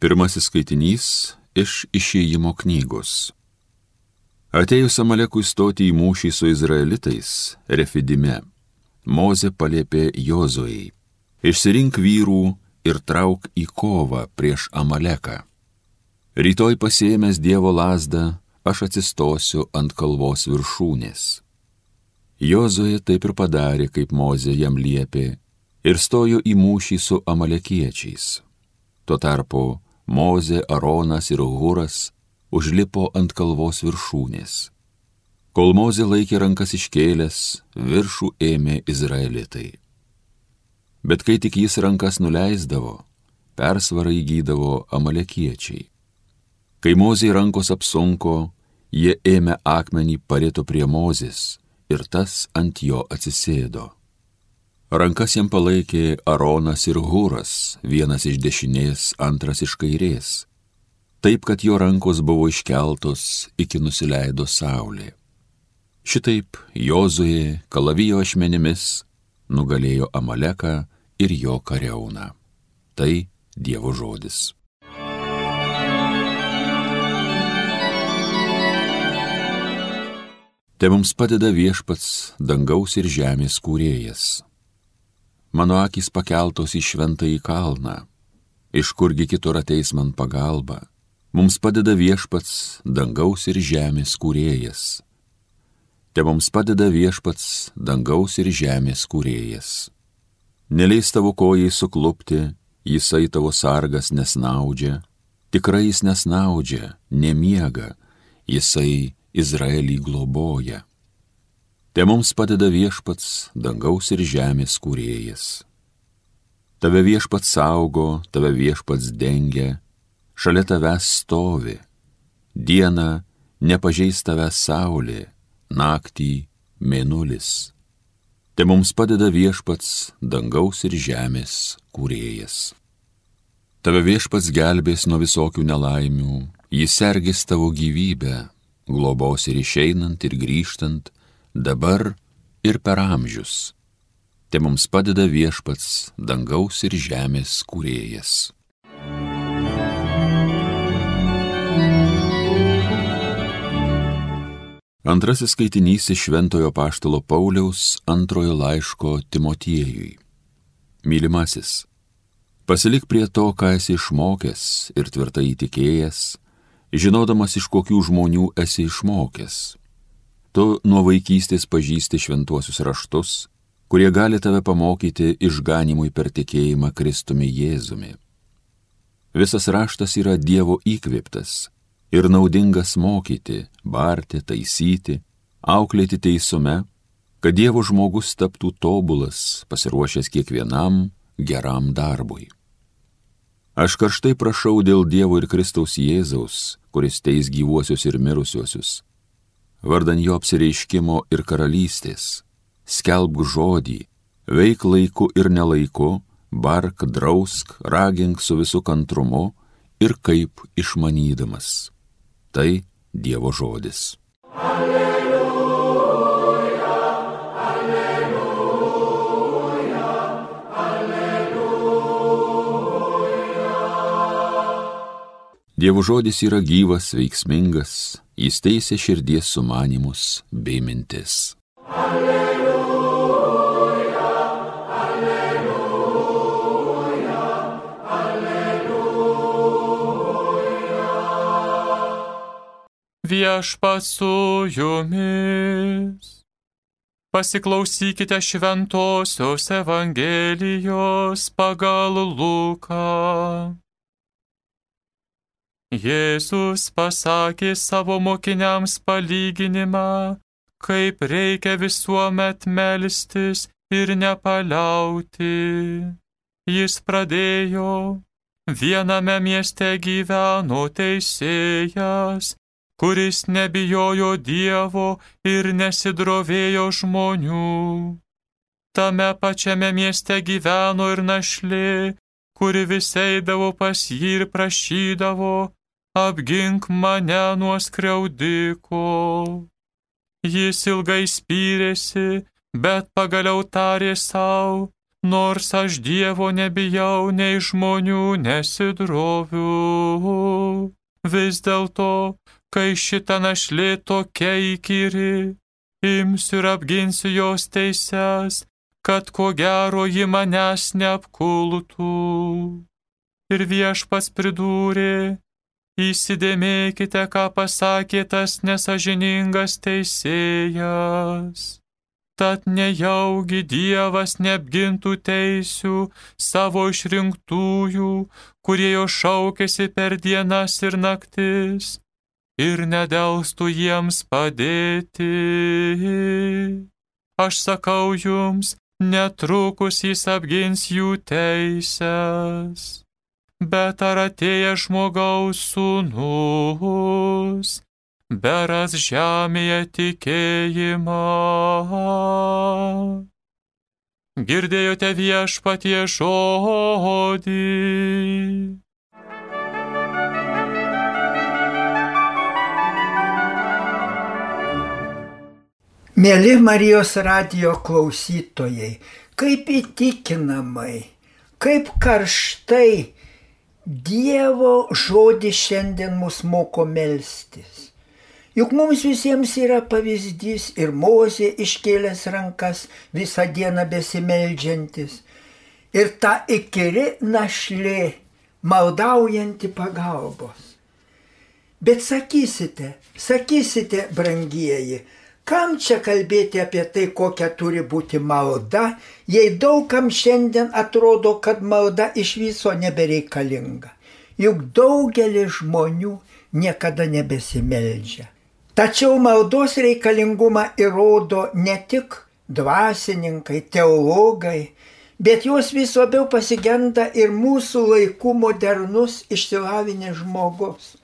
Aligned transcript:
Pirmasis 0.00 0.46
skaitinys 0.48 1.06
iš 1.52 1.82
išėjimo 1.92 2.54
knygos. 2.56 3.34
Atėjus 4.56 4.94
Amalekui 5.02 5.42
stoti 5.44 5.90
į 5.90 5.96
mūšį 5.98 6.30
su 6.32 6.46
izraelitais, 6.48 7.32
Refidime, 7.68 8.38
Moze 9.04 9.50
paliepė 9.52 10.06
Jozujai, 10.16 10.86
išsirink 11.44 11.98
vyrų 12.00 12.54
ir 12.88 13.00
trauk 13.04 13.44
į 13.52 13.66
kovą 13.82 14.22
prieš 14.40 14.70
Amaleką. 14.72 15.42
Rytoj 16.32 16.78
pasėmęs 16.80 17.36
Dievo 17.36 17.68
lasdą, 17.68 18.40
aš 18.64 18.86
atsistosiu 18.88 19.66
ant 19.76 19.92
kalvos 19.92 20.46
viršūnės. 20.48 21.26
Jozoje 22.40 23.04
taip 23.04 23.28
ir 23.28 23.36
padarė, 23.36 23.90
kaip 23.92 24.16
Moze 24.16 24.56
jam 24.56 24.80
liepė, 24.80 25.36
ir 25.84 26.00
stojo 26.00 26.40
į 26.40 26.56
mūšį 26.56 27.00
su 27.10 27.20
amalekiečiais. 27.28 28.32
Tuo 29.04 29.20
tarpu 29.20 29.76
Mozė, 30.10 30.64
Aronas 30.66 31.30
ir 31.30 31.38
Huras 31.38 32.10
užlipo 32.50 33.10
ant 33.14 33.30
kalvos 33.30 33.84
viršūnės. 33.86 34.54
Kol 35.54 35.70
Mozė 35.78 36.06
laikė 36.06 36.40
rankas 36.42 36.74
iškėlęs, 36.74 37.38
viršų 37.74 38.32
ėmė 38.42 38.80
izraelitai. 38.90 39.68
Bet 41.06 41.22
kai 41.26 41.38
tik 41.42 41.60
jis 41.62 41.78
rankas 41.82 42.18
nuleisdavo, 42.18 42.96
persvarą 43.54 44.10
įgydavo 44.14 44.72
amalekiečiai. 44.98 45.86
Kai 46.82 46.96
Mozė 46.98 47.30
rankos 47.36 47.70
apsunko, 47.70 48.50
jie 48.90 49.14
ėmė 49.22 49.60
akmenį 49.62 50.18
parėto 50.26 50.66
prie 50.66 50.86
Mozės 50.90 51.60
ir 51.90 52.02
tas 52.10 52.48
ant 52.54 52.82
jo 52.82 53.06
atsisėdo. 53.14 53.92
Rankas 54.90 55.36
jam 55.36 55.46
palaikė 55.46 56.16
Aronas 56.26 56.88
ir 56.90 56.96
Huras, 56.98 57.78
vienas 57.86 58.24
iš 58.26 58.40
dešinės, 58.42 59.12
antras 59.22 59.62
iš 59.62 59.76
kairės, 59.78 60.30
taip 61.22 61.46
kad 61.46 61.62
jo 61.62 61.76
rankos 61.78 62.18
buvo 62.26 62.48
iškeltos 62.50 63.22
iki 63.54 63.78
nusileido 63.78 64.48
saulė. 64.50 65.12
Šitaip 66.02 66.58
Jozuje 66.74 67.60
kalavijo 67.70 68.18
ašmenimis 68.18 69.04
nugalėjo 69.46 70.10
Amaleką 70.10 70.74
ir 71.22 71.36
jo 71.38 71.60
kareuną. 71.62 72.32
Tai 72.98 73.12
Dievo 73.54 73.94
žodis. 73.94 74.56
Te 80.82 80.90
mums 80.90 81.14
padeda 81.14 81.54
viešpats 81.54 82.34
dangaus 82.42 82.98
ir 82.98 83.06
žemės 83.06 83.62
kūrėjas 83.62 84.40
Mano 85.52 85.80
akis 85.82 86.10
pakeltos 86.14 86.76
į 86.78 86.82
šventąjį 86.92 87.40
kalną. 87.42 88.04
Iš 88.70 88.92
kurgi 88.94 89.26
kitur 89.26 89.58
ateis 89.58 89.90
man 89.92 90.12
pagalba? 90.14 90.84
Mums 91.34 91.58
padeda 91.58 91.96
viešpats, 91.98 92.82
dangaus 92.86 93.48
ir 93.50 93.58
žemės 93.58 94.14
kūrėjas. 94.18 95.02
Te 96.14 96.22
mums 96.26 96.50
padeda 96.50 96.88
viešpats, 96.90 97.70
dangaus 97.74 98.38
ir 98.42 98.50
žemės 98.50 99.06
kūrėjas. 99.10 99.90
Neleis 100.70 101.10
tavo 101.14 101.32
kojai 101.34 101.70
suklupti, 101.70 102.40
jisai 102.86 103.26
tavo 103.26 103.50
sargas 103.54 104.10
nesnaudžia, 104.14 105.00
tikrai 105.50 105.86
jis 105.86 106.02
nesnaudžia, 106.06 106.94
nemiega, 107.10 107.96
jisai 108.46 109.14
Izraelį 109.34 109.98
globoja. 110.02 110.84
Te 111.92 112.04
mums 112.06 112.30
padeda 112.38 112.68
viešpats, 112.70 113.50
dangaus 113.54 114.12
ir 114.14 114.22
žemės 114.22 114.76
kūrėjas. 114.78 115.64
Tave 116.80 117.02
viešpats 117.02 117.50
saugo, 117.56 118.22
tave 118.30 118.52
viešpats 118.54 119.10
dengia, 119.18 119.80
šalia 120.38 120.62
tavęs 120.70 121.08
stovi. 121.18 121.80
Diena 122.54 123.24
nepažeis 123.60 124.22
tavęs 124.22 124.62
saulė, 124.68 125.26
naktį 125.68 126.46
mėnulis. 126.78 127.72
Te 128.54 128.64
mums 128.64 128.94
padeda 128.94 129.28
viešpats, 129.34 130.12
dangaus 130.22 130.84
ir 130.86 130.94
žemės 130.94 131.76
kūrėjas. 131.90 132.72
Tave 133.82 134.04
viešpats 134.06 134.50
gelbės 134.54 135.08
nuo 135.10 135.18
visokių 135.20 135.66
nelaimių, 135.66 136.42
jis 136.70 136.96
sergės 137.02 137.46
tavo 137.48 137.70
gyvybę, 137.74 138.46
globos 138.86 139.48
ir 139.50 139.58
išeinant 139.58 140.22
ir 140.28 140.36
grįžtant, 140.38 141.10
dabar 141.54 142.14
ir 142.62 142.78
per 142.78 142.98
amžius. 142.98 143.74
Te 144.50 144.58
mums 144.58 144.86
padeda 144.86 145.26
viešpats 145.30 146.12
dangaus 146.18 146.82
ir 146.86 146.94
žemės 146.94 147.60
kūrėjas. 147.66 148.50
Antrasis 155.10 155.54
skaitinys 155.56 156.10
iš 156.12 156.26
Šventojo 156.26 156.70
Paštalo 156.76 157.22
Pauliaus 157.22 157.98
antrojo 158.06 158.54
laiško 158.54 159.20
Timotiejui. 159.30 160.18
Mylimasis, 161.02 161.86
pasilik 162.68 163.06
prie 163.08 163.24
to, 163.26 163.48
ką 163.56 163.72
esi 163.78 163.96
išmokęs 163.96 164.92
ir 164.94 165.08
tvirtai 165.08 165.48
įtikėjęs, 165.54 166.36
žinodamas 166.92 167.56
iš 167.56 167.70
kokių 167.72 168.02
žmonių 168.10 168.50
esi 168.60 168.84
išmokęs 168.90 169.80
Tu 170.50 170.64
nuo 170.82 171.04
vaikystės 171.06 171.62
pažįsti 171.70 172.18
šventuosius 172.18 172.80
raštus, 172.82 173.32
kurie 173.86 174.08
gali 174.10 174.40
tave 174.42 174.58
pamokyti 174.66 175.36
išganimui 175.38 176.10
per 176.10 176.26
tikėjimą 176.34 176.90
Kristumi 176.90 177.46
Jėzumi. 177.46 178.16
Visas 179.30 179.68
raštas 179.70 180.16
yra 180.18 180.34
Dievo 180.34 180.80
įkvėptas 180.82 181.68
ir 182.10 182.26
naudingas 182.26 182.96
mokyti, 182.98 183.68
barti, 183.84 184.40
taisyti, 184.42 185.20
auklėti 185.62 186.18
teisume, 186.18 186.80
kad 187.38 187.54
Dievo 187.54 187.84
žmogus 187.86 188.32
taptų 188.34 188.72
tobulas, 188.82 189.62
pasiruošęs 189.70 190.32
kiekvienam 190.34 191.12
geram 191.38 191.92
darbui. 191.94 192.48
Aš 193.78 193.94
karštai 194.02 194.34
prašau 194.34 194.80
dėl 194.82 195.06
Dievo 195.06 195.38
ir 195.38 195.46
Kristaus 195.46 195.94
Jėzaus, 195.94 196.80
kuris 196.90 197.22
teis 197.22 197.46
gyvuosius 197.54 198.02
ir 198.10 198.18
mirusiuosius 198.18 198.98
vardan 199.82 200.20
jo 200.20 200.36
apsireiškimo 200.38 201.24
ir 201.32 201.44
karalystės. 201.46 202.42
Skelbk 202.86 203.44
žodį, 203.54 204.00
veik 204.50 204.84
laiku 204.84 205.30
ir 205.38 205.50
nelaiku, 205.50 206.20
bark, 206.50 207.06
drausk, 207.06 207.76
ragink 207.84 208.42
su 208.42 208.58
visų 208.58 208.82
kantrumu 208.82 209.50
ir 210.00 210.16
kaip 210.22 210.64
išmanydamas. 210.76 211.90
Tai 212.52 212.82
Dievo 213.10 213.50
žodis. 213.50 214.16
Alleluja, 214.54 214.99
Dievo 225.80 226.02
žodis 226.04 226.42
yra 226.44 226.58
gyvas, 226.60 227.06
veiksmingas 227.16 228.20
jis 228.36 228.60
teisė 228.60 228.98
širdies 229.00 229.48
sumanimus 229.54 230.44
bei 230.52 230.80
mintis. 230.84 231.56
Alleluja, 231.88 233.40
alleluja, 235.00 236.20
alleluja. 238.18 239.80
Viešpas 243.32 244.04
su 244.20 244.34
jumis. 244.76 246.26
Pasiklausykite 247.32 248.38
šventosios 248.44 249.64
Evangelijos 249.80 251.48
pagal 251.56 252.14
Luką. 252.36 253.80
Jėzus 255.90 256.86
pasakė 256.94 257.74
savo 257.74 258.20
mokiniams 258.22 259.00
palyginimą, 259.02 260.38
kaip 260.78 261.18
reikia 261.32 261.74
visuomet 261.80 262.66
melstis 262.66 263.66
ir 263.90 264.14
nepaliauti. 264.14 265.50
Jis 266.70 266.94
pradėjo, 267.02 268.22
viename 268.70 269.36
mieste 269.42 269.98
gyveno 269.98 270.86
teisėjas, 270.94 272.54
kuris 273.02 273.48
nebijojo 273.50 274.36
Dievo 274.38 275.18
ir 275.42 275.72
nesidrovėjo 275.74 276.86
žmonių. 277.00 278.20
Tame 278.94 279.28
pačiame 279.42 279.90
mieste 279.90 280.38
gyveno 280.38 281.10
ir 281.10 281.26
našlė, 281.26 282.14
kuri 282.54 282.86
vis 282.86 283.10
eidavo 283.16 283.72
pas 283.74 284.06
jį 284.06 284.32
ir 284.38 284.46
prašydavo, 284.54 285.72
apgink 286.14 286.88
mane 286.88 287.56
nuo 287.56 287.78
skriaudiko. 287.80 289.68
Jis 290.42 290.86
ilgai 290.88 291.26
spyrėsi, 291.28 292.44
bet 292.74 293.10
pagaliau 293.14 293.62
tarė 293.62 294.16
savo, 294.16 294.90
nors 295.22 295.74
aš 295.74 296.00
Dievo 296.00 296.50
nebijau, 296.50 297.30
nei 297.30 297.60
žmonių 297.60 298.36
nesidroviu. 298.40 299.68
Vis 301.32 301.60
dėlto, 301.60 302.36
kai 302.72 302.96
šita 302.96 303.38
našlė 303.44 304.00
tokia 304.00 304.54
įkyri, 304.72 305.56
imsiu 306.00 306.58
ir 306.62 306.66
apginsiu 306.72 307.28
jos 307.28 307.68
teises, 307.68 308.64
kad 309.04 309.30
ko 309.30 309.52
gero 309.52 310.06
ji 310.08 310.24
manęs 310.24 310.94
neapkultų. 310.96 312.16
Ir 313.50 313.60
viešpas 313.66 314.30
pridūrė, 314.32 315.36
Įsidėmėkite, 315.98 317.26
ką 317.32 317.50
pasakė 317.56 318.24
tas 318.30 318.62
nesažiningas 318.62 319.78
teisėjas. 319.82 321.80
Tad 322.40 322.64
nejaugi 322.64 323.60
Dievas 323.68 324.38
neapgintų 324.40 325.10
teisių 325.28 325.96
savo 326.40 326.86
išrinktųjų, 326.88 328.12
kurie 328.64 328.92
jo 328.94 329.04
šaukėsi 329.04 329.90
per 329.92 330.16
dienas 330.16 330.78
ir 330.86 330.96
naktis, 330.96 331.98
ir 332.56 332.86
nedelstų 332.88 333.68
jiems 333.68 334.22
padėti. 334.32 335.28
Aš 337.44 337.60
sakau 337.66 338.16
jums, 338.16 338.76
netrukus 339.00 340.00
jis 340.08 340.24
apgins 340.28 340.88
jų 340.88 341.18
teisės. 341.28 343.04
Bet 343.60 344.00
ar 344.00 344.16
atėjęs 344.16 344.86
žmogaus 344.86 345.58
sūnus, 345.74 347.72
beras 348.32 348.94
žemėje 348.96 349.84
tikėjimą? 349.98 351.18
Girdėjote 354.40 355.12
viešpatie 355.12 356.06
žodį. 356.08 357.60
Mėly 366.16 366.56
Marijos 366.64 367.12
radio 367.20 367.76
klausytojai, 367.84 368.94
kaip 369.36 369.68
įtikinamai, 369.68 371.04
kaip 371.60 371.92
karštai 372.00 373.19
Dievo 373.90 374.86
žodis 374.94 375.56
šiandien 375.58 376.12
mus 376.14 376.44
moko 376.46 376.84
melstis. 376.86 377.88
Juk 378.54 378.70
mums 378.78 379.00
visiems 379.02 379.56
yra 379.58 379.80
pavyzdys 379.90 380.68
ir 380.78 380.92
mozė 380.94 381.48
iškėlęs 381.64 382.22
rankas 382.30 382.84
visą 383.10 383.48
dieną 383.50 383.88
besimeldžiantis. 383.90 385.16
Ir 385.90 386.12
ta 386.22 386.44
įkyri 386.46 387.16
našlė, 387.34 388.12
maldaujanti 388.62 389.72
pagalbos. 389.74 390.76
Bet 391.82 392.06
sakysite, 392.06 392.92
sakysite, 393.18 394.06
brangieji, 394.14 395.00
Kam 395.50 395.72
čia 395.82 395.96
kalbėti 395.98 396.60
apie 396.62 396.84
tai, 396.94 397.08
kokia 397.20 397.48
turi 397.58 397.80
būti 397.92 398.20
malda, 398.22 398.82
jei 399.26 399.56
daugam 399.62 400.06
šiandien 400.06 400.68
atrodo, 400.82 401.32
kad 401.42 401.58
malda 401.72 402.06
iš 402.22 402.36
viso 402.38 402.70
nebereikalinga. 402.82 403.90
Juk 404.38 404.60
daugelis 404.76 405.56
žmonių 405.56 406.12
niekada 406.54 407.08
nebesimeldžia. 407.10 408.28
Tačiau 408.78 409.18
maldos 409.18 409.74
reikalingumą 409.82 410.68
įrodo 410.78 411.48
ne 411.58 411.74
tik 411.90 412.14
dvasininkai, 412.46 413.64
teologai, 413.74 414.70
bet 415.18 415.50
jos 415.50 415.74
vis 415.74 415.96
labiau 415.98 416.30
pasigenda 416.30 417.10
ir 417.10 417.34
mūsų 417.34 417.84
laikų 417.90 418.38
modernus 418.46 419.24
išsilavinęs 419.34 420.22
žmogus. 420.22 420.94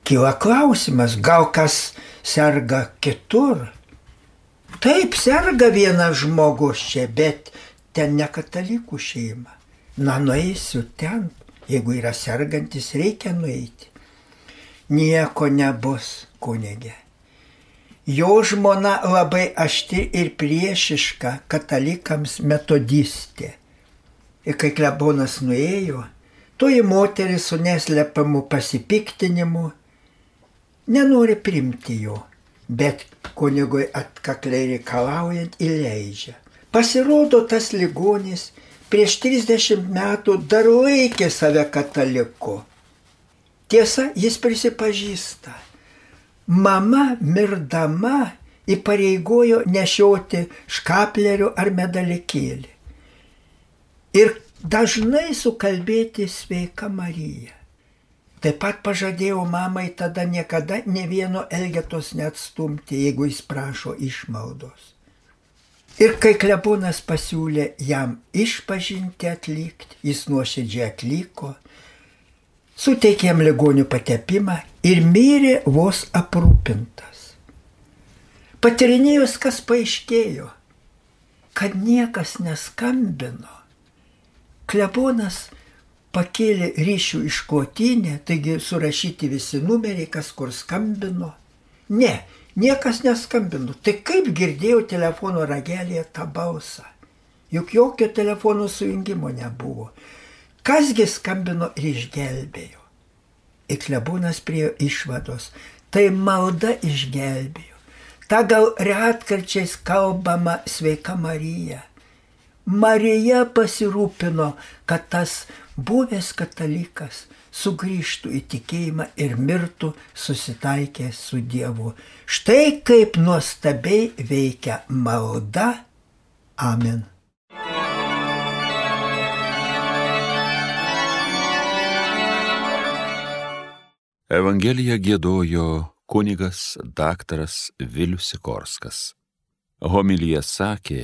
Kyla 0.03 0.33
klausimas, 0.39 1.15
gal 1.21 1.51
kas 1.55 1.93
serga 2.23 2.89
kitur. 3.01 3.69
Taip, 4.83 5.15
serga 5.15 5.69
vienas 5.71 6.19
žmogus 6.23 6.81
čia, 6.91 7.07
bet 7.07 7.53
ten 7.95 8.17
ne 8.19 8.27
katalikų 8.27 8.99
šeima. 8.99 9.55
Na, 10.03 10.17
nueisiu 10.19 10.83
ten, 10.97 11.29
jeigu 11.69 11.95
yra 12.01 12.11
sergantis, 12.17 12.91
reikia 12.97 13.31
nueiti 13.37 13.93
nieko 14.89 15.47
nebus. 15.47 16.27
kunigė. 16.43 16.91
Jo 18.03 18.41
žmona 18.43 18.97
labai 19.07 19.53
aštri 19.55 20.09
ir 20.11 20.33
priešiška 20.35 21.29
katalikams 21.47 22.41
metodistė. 22.43 23.53
Ir 24.43 24.57
kai 24.59 24.73
klebonas 24.75 25.37
nuėjo, 25.39 26.03
toji 26.59 26.81
moteris 26.83 27.47
su 27.47 27.61
neslepiamu 27.63 28.41
pasipiktinimu 28.51 29.71
nenori 30.87 31.35
primti 31.35 31.99
jo, 32.01 32.17
bet 32.67 33.05
kunigui 33.37 33.87
atkakliai 33.93 34.73
reikalaujant 34.73 35.55
įleidžia. 35.63 36.35
Pasirodo, 36.73 37.43
tas 37.47 37.71
ligonis 37.73 38.49
prieš 38.89 39.19
30 39.23 39.89
metų 39.93 40.37
dar 40.49 40.67
laikė 40.69 41.29
save 41.29 41.65
kataliku. 41.73 42.61
Tiesa, 43.69 44.09
jis 44.15 44.37
prisipažįsta. 44.41 45.53
Mama 46.47 47.13
mirdama 47.21 48.33
įpareigojo 48.69 49.63
nešioti 49.69 50.43
škaplerių 50.77 51.53
ar 51.57 51.71
medalikėlį. 51.77 52.69
Ir 54.13 54.35
dažnai 54.61 55.31
sukalbėti 55.33 56.27
sveika 56.29 56.89
Marija. 56.89 57.55
Taip 58.43 58.57
pat 58.59 58.81
pažadėjau 58.83 59.45
mamai 59.47 59.85
tada 59.95 60.25
niekada 60.27 60.81
ne 60.85 61.05
vieno 61.07 61.45
elgetos 61.47 62.11
neatstumti, 62.19 63.05
jeigu 63.05 63.29
jis 63.29 63.39
prašo 63.47 63.93
išmaldos. 63.95 64.89
Ir 66.03 66.17
kai 66.19 66.33
klebonas 66.41 66.99
pasiūlė 67.07 67.69
jam 67.87 68.17
išpažinti 68.33 69.29
atlikti, 69.29 69.95
jis 70.03 70.25
nuoširdžiai 70.27 70.89
atliko, 70.89 71.53
suteikė 72.75 73.29
jam 73.29 73.43
ligonių 73.45 73.85
patepimą 73.87 74.57
ir 74.89 75.03
mirė 75.05 75.61
vos 75.69 76.03
aprūpintas. 76.11 77.23
Patirinėjus, 78.59 79.37
kas 79.39 79.61
paaiškėjo, 79.69 80.49
kad 81.55 81.79
niekas 81.79 82.39
neskambino. 82.43 83.61
Klebonas 84.67 85.45
pakėlė 86.13 86.71
ryšių 86.77 87.23
išklotinę, 87.29 88.19
taigi 88.27 88.59
surašyti 88.61 89.29
visi 89.31 89.61
numeriai, 89.63 90.09
kas 90.13 90.31
kur 90.37 90.53
skambino. 90.53 91.33
Ne, 91.89 92.13
niekas 92.55 93.01
neskambino. 93.05 93.75
Tai 93.81 93.95
kaip 94.05 94.29
girdėjau 94.37 94.83
telefono 94.93 95.45
ragelėje 95.49 96.05
tą 96.13 96.27
balsą? 96.29 96.85
Juk 97.53 97.73
jokio 97.73 98.07
telefono 98.13 98.67
sujungimo 98.69 99.29
nebuvo. 99.33 99.91
Kasgi 100.65 101.05
skambino 101.09 101.73
ir 101.77 101.89
išgelbėjo. 101.91 102.81
Ir 103.69 103.79
klebūnas 103.81 104.39
prie 104.45 104.71
išvados. 104.81 105.51
Tai 105.93 106.07
malda 106.13 106.73
išgelbėjo. 106.81 107.77
Ta 108.29 108.41
gal 108.47 108.71
retkarčiais 108.79 109.75
kalbama 109.85 110.61
sveika 110.65 111.13
Marija. 111.19 111.83
Marija 112.65 113.43
pasirūpino, 113.51 114.53
kad 114.87 115.07
tas 115.11 115.43
buvęs 115.75 116.31
katalikas 116.37 117.25
sugrįžtų 117.53 118.31
į 118.39 118.41
tikėjimą 118.53 119.07
ir 119.19 119.35
mirtų 119.37 119.93
susitaikę 120.15 121.11
su 121.13 121.41
Dievu. 121.41 121.93
Štai 122.25 122.79
kaip 122.87 123.19
nuostabiai 123.19 124.13
veikia 124.17 124.83
malda. 124.87 125.85
Amen. 126.57 127.03
Evangeliją 134.33 134.95
gėdojo 134.97 135.65
kunigas 136.09 136.77
daktaras 136.81 137.69
Vilius 137.77 138.31
Sikorskas. 138.31 139.11
Homilyje 139.83 140.41
sakė 140.41 141.03